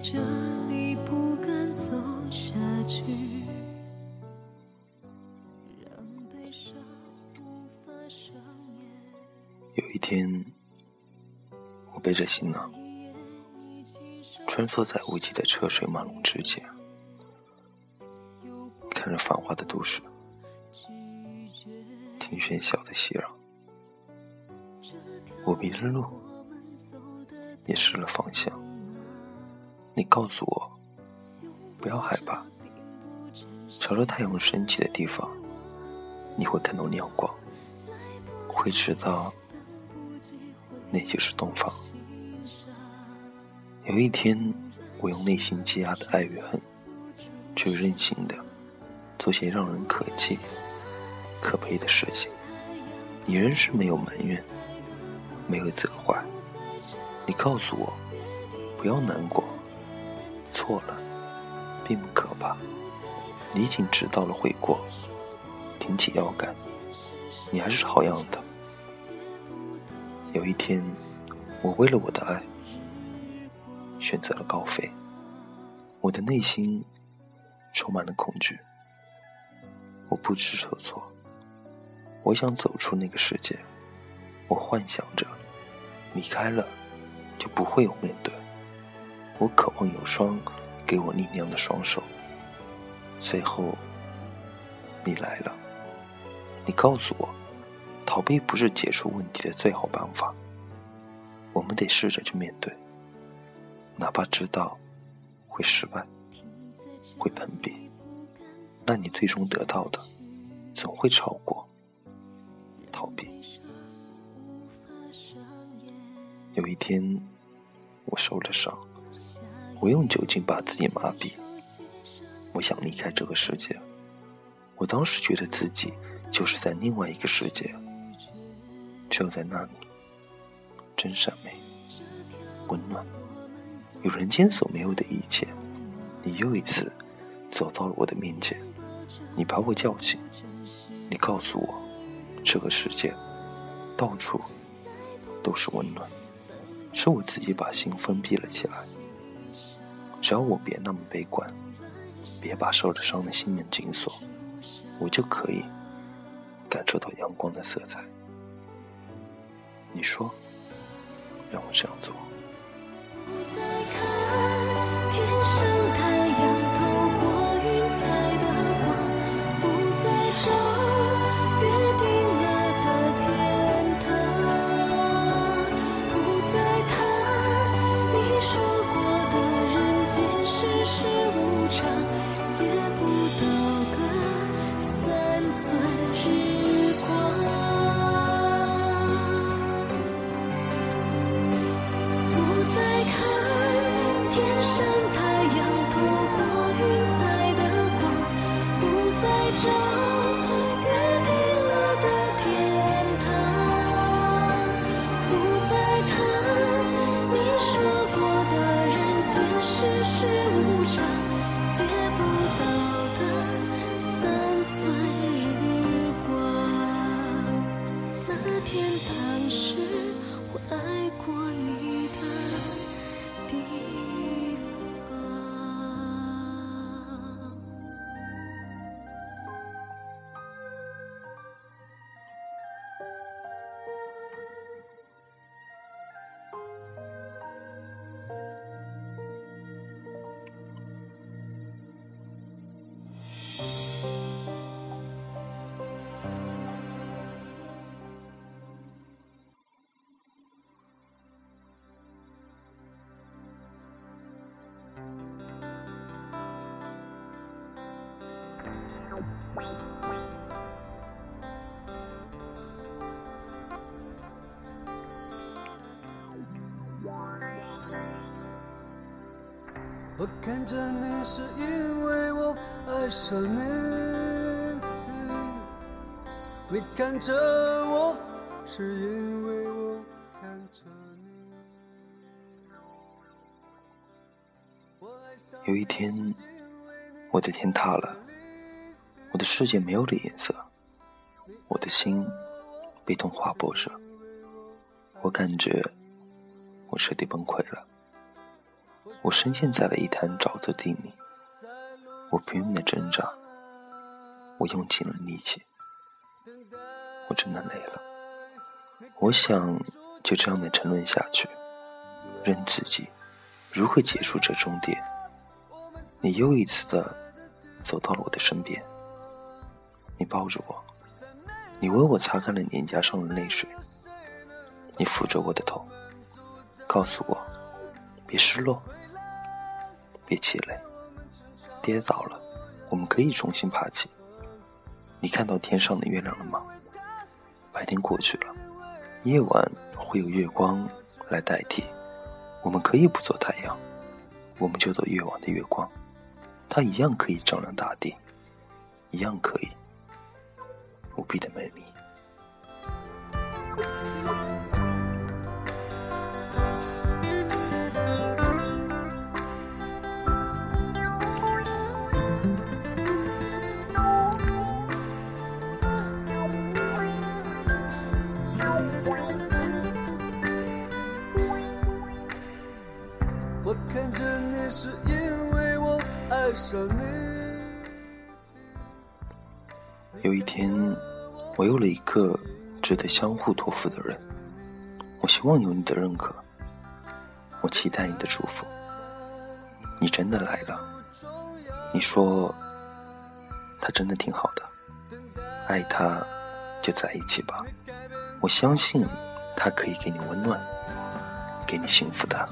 [0.00, 0.24] 这
[0.68, 1.90] 里不敢走
[2.30, 2.54] 下
[2.86, 3.02] 去，
[5.82, 5.90] 让
[6.30, 6.72] 悲伤
[7.40, 8.32] 无法上
[8.78, 8.88] 演。
[9.74, 10.44] 有一天，
[11.92, 12.72] 我背着行囊，
[14.46, 16.64] 穿梭在无际的车水马龙之间，
[18.92, 20.00] 看着繁华的都市，
[22.20, 23.24] 听喧嚣的熙攘，
[25.44, 26.06] 我迷了路，
[27.66, 28.67] 也失了方向。
[29.98, 30.70] 你告诉我，
[31.80, 32.40] 不要害怕，
[33.80, 35.28] 朝着太阳升起的地方，
[36.36, 37.28] 你会看到亮光，
[38.46, 39.34] 会知道
[40.88, 41.68] 那就是东方。
[43.86, 44.54] 有一天，
[45.00, 46.60] 我用内心积压的爱与恨，
[47.56, 48.36] 去任性的
[49.18, 50.38] 做些让人可气、
[51.40, 52.30] 可悲的事情，
[53.26, 54.40] 你仍是没有埋怨，
[55.48, 56.24] 没有责怪。
[57.26, 57.92] 你告诉我，
[58.80, 59.42] 不要难过。
[60.68, 60.94] 错了，
[61.82, 62.54] 并不可怕。
[63.54, 64.78] 你已经知道了悔过，
[65.78, 66.54] 挺起腰杆，
[67.50, 68.38] 你还是好样的。
[70.34, 70.84] 有一天，
[71.62, 72.42] 我为了我的爱，
[73.98, 74.90] 选择了高飞。
[76.02, 76.84] 我的内心
[77.72, 78.60] 充满了恐惧，
[80.10, 81.02] 我不知所措。
[82.22, 83.58] 我想走出那个世界，
[84.48, 85.26] 我幻想着
[86.12, 86.68] 离开了，
[87.38, 88.30] 就不会有面对。
[89.38, 90.38] 我渴望有双
[90.86, 92.02] 给我力量的双手。
[93.18, 93.76] 最后，
[95.04, 95.52] 你来了。
[96.64, 97.28] 你告诉我，
[98.04, 100.34] 逃避不是解除问题的最好办法。
[101.52, 102.72] 我们得试着去面对，
[103.96, 104.78] 哪怕知道
[105.48, 106.06] 会失败，
[107.16, 107.90] 会碰壁，
[108.86, 109.98] 那你最终得到的
[110.74, 111.66] 总会超过
[112.92, 113.28] 逃避。
[116.54, 117.20] 有一天，
[118.04, 118.76] 我受了伤。
[119.80, 121.32] 我用酒精把自己麻痹，
[122.52, 123.78] 我想离开这个世界。
[124.76, 125.92] 我当时觉得自己
[126.30, 127.74] 就是在另外一个世界，
[129.08, 129.70] 只有在那里，
[130.96, 131.52] 真善美、
[132.68, 133.04] 温暖，
[134.02, 135.46] 有人间所没有的一切。
[136.22, 136.92] 你又一次
[137.50, 138.60] 走到了我的面前，
[139.36, 140.18] 你把我叫醒，
[141.08, 141.74] 你告诉我，
[142.44, 143.14] 这个世界
[143.96, 144.40] 到处
[145.42, 146.08] 都是温暖，
[146.92, 148.78] 是我自己把心封闭了起来。
[150.20, 151.48] 只要我别那么悲观，
[152.40, 154.12] 别把受了伤的心门紧锁，
[154.98, 155.64] 我就可以
[156.68, 158.00] 感受到阳光的色彩。
[159.92, 160.30] 你说，
[161.50, 162.14] 让我这样做
[165.10, 165.64] 天上
[165.94, 166.67] 太阳。
[270.18, 272.52] 我看着你是因为我
[272.88, 273.60] 爱上你，
[276.72, 278.16] 你看着我
[278.66, 280.82] 是因为我看着
[281.22, 281.22] 你。
[285.66, 286.12] 有一天，
[287.30, 288.16] 我的天塌了，
[289.30, 290.52] 我的世界没有了颜色，
[291.68, 292.26] 我的心
[293.04, 293.88] 被痛划破着，
[295.22, 295.80] 我感觉
[296.88, 297.86] 我彻底崩溃了。
[299.22, 301.12] 我深陷在了一滩沼泽地里，
[302.30, 303.28] 我拼命的挣扎，
[304.58, 305.62] 我用尽了力气，
[307.28, 308.02] 我真的累了。
[309.18, 309.78] 我想
[310.22, 311.48] 就这样的沉沦下去，
[312.44, 313.08] 任自己
[313.72, 315.02] 如何结束这终点。
[316.20, 317.14] 你又一次的
[317.82, 318.82] 走到了我的身边，
[320.16, 320.84] 你抱着我，
[321.80, 323.68] 你为我擦干了脸颊上的泪水，
[324.96, 325.84] 你抚着我的头，
[326.86, 327.38] 告诉我
[328.26, 328.82] 别失落，
[330.28, 330.78] 别气馁，
[331.80, 332.38] 跌倒了
[332.90, 334.10] 我们可以重新爬起。
[335.20, 336.62] 你看到天上的月亮了吗？
[337.72, 338.54] 白天过去了，
[339.22, 340.86] 夜晚会有月光
[341.30, 341.82] 来代替，
[342.62, 343.74] 我们可以不做太阳，
[344.58, 345.90] 我们就做夜晚的月光。
[346.68, 348.14] 它一样可以照亮大地，
[349.10, 349.68] 一样可以
[351.16, 351.82] 无比的美丽。
[380.22, 380.72] 有一天，
[381.56, 382.38] 我有了一个
[382.82, 384.18] 值得相互托付的人，
[385.20, 386.34] 我希望有你的认可，
[387.62, 388.66] 我期待你的祝福。
[390.00, 390.80] 你真的来了，
[391.92, 392.54] 你说
[393.80, 394.62] 他真的挺好的，
[395.66, 396.24] 爱他
[396.80, 397.64] 就在一起吧。
[398.40, 399.06] 我相信
[399.56, 400.60] 他可以给你温暖，
[401.66, 402.48] 给你幸福的。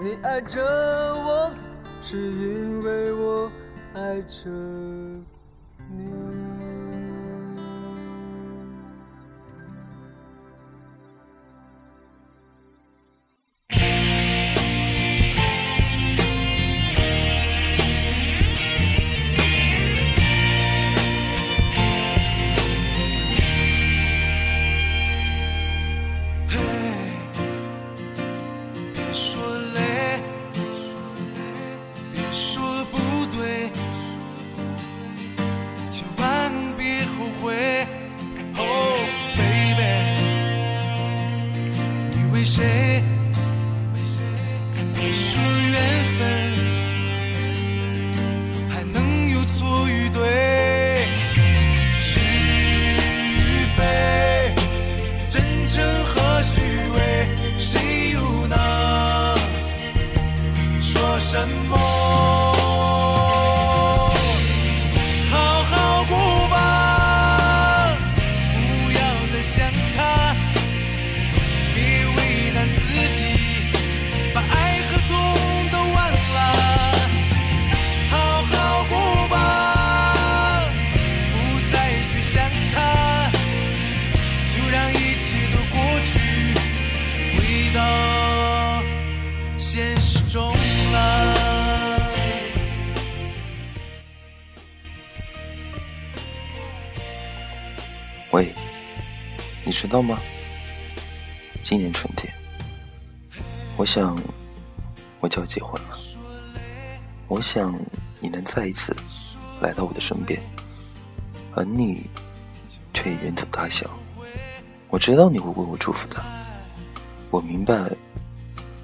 [0.00, 1.50] 你爱着我
[2.00, 3.50] 是因为我
[3.94, 4.48] 爱着
[5.90, 6.37] 你。
[89.70, 92.00] 现实中了。
[98.30, 98.54] 喂，
[99.66, 100.18] 你知道吗？
[101.62, 102.32] 今年春天，
[103.76, 104.18] 我想
[105.20, 105.90] 我就要结婚了。
[107.26, 107.78] 我想
[108.20, 108.96] 你能再一次
[109.60, 110.40] 来到我的身边，
[111.54, 112.06] 而你
[112.94, 113.86] 却已远走他乡。
[114.88, 116.24] 我知道你会为我祝福的，
[117.30, 117.74] 我明白，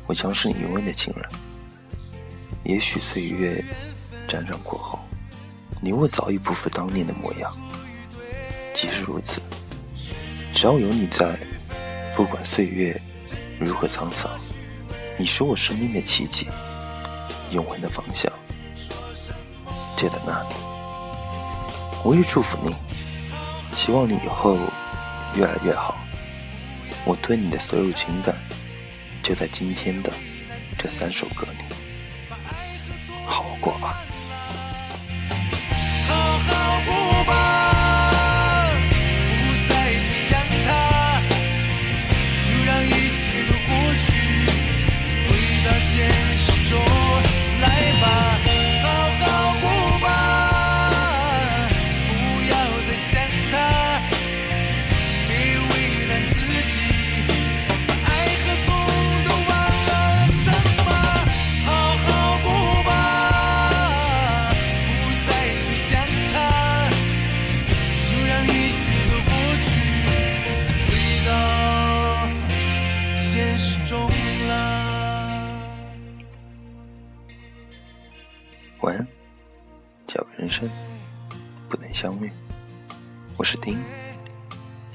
[0.07, 1.29] 我将是你永远的情人。
[2.63, 3.63] 也许岁月
[4.29, 4.99] 辗转过后，
[5.81, 7.55] 你我早已不复当年的模样。
[8.75, 9.41] 即使如此，
[10.55, 11.39] 只要有你在，
[12.17, 13.01] 不管岁月
[13.59, 14.31] 如何沧桑，
[15.17, 16.49] 你是我生命的奇迹，
[17.51, 18.33] 永恒的方向
[19.97, 20.55] 就在那里。
[22.03, 22.75] 我也祝福你，
[23.77, 24.57] 希望你以后
[25.37, 25.97] 越来越好。
[27.05, 28.35] 我对你的所有情感，
[29.25, 30.13] 就在今天的
[30.79, 31.65] 这三首歌里，
[33.25, 34.05] 好过吧。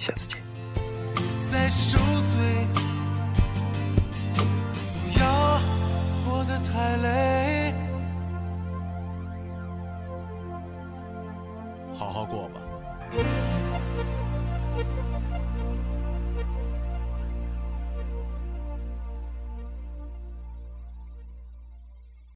[0.09, 0.37] 下次见。
[1.51, 2.35] 再受罪，
[5.03, 5.59] 不要
[6.25, 7.07] 活得太累，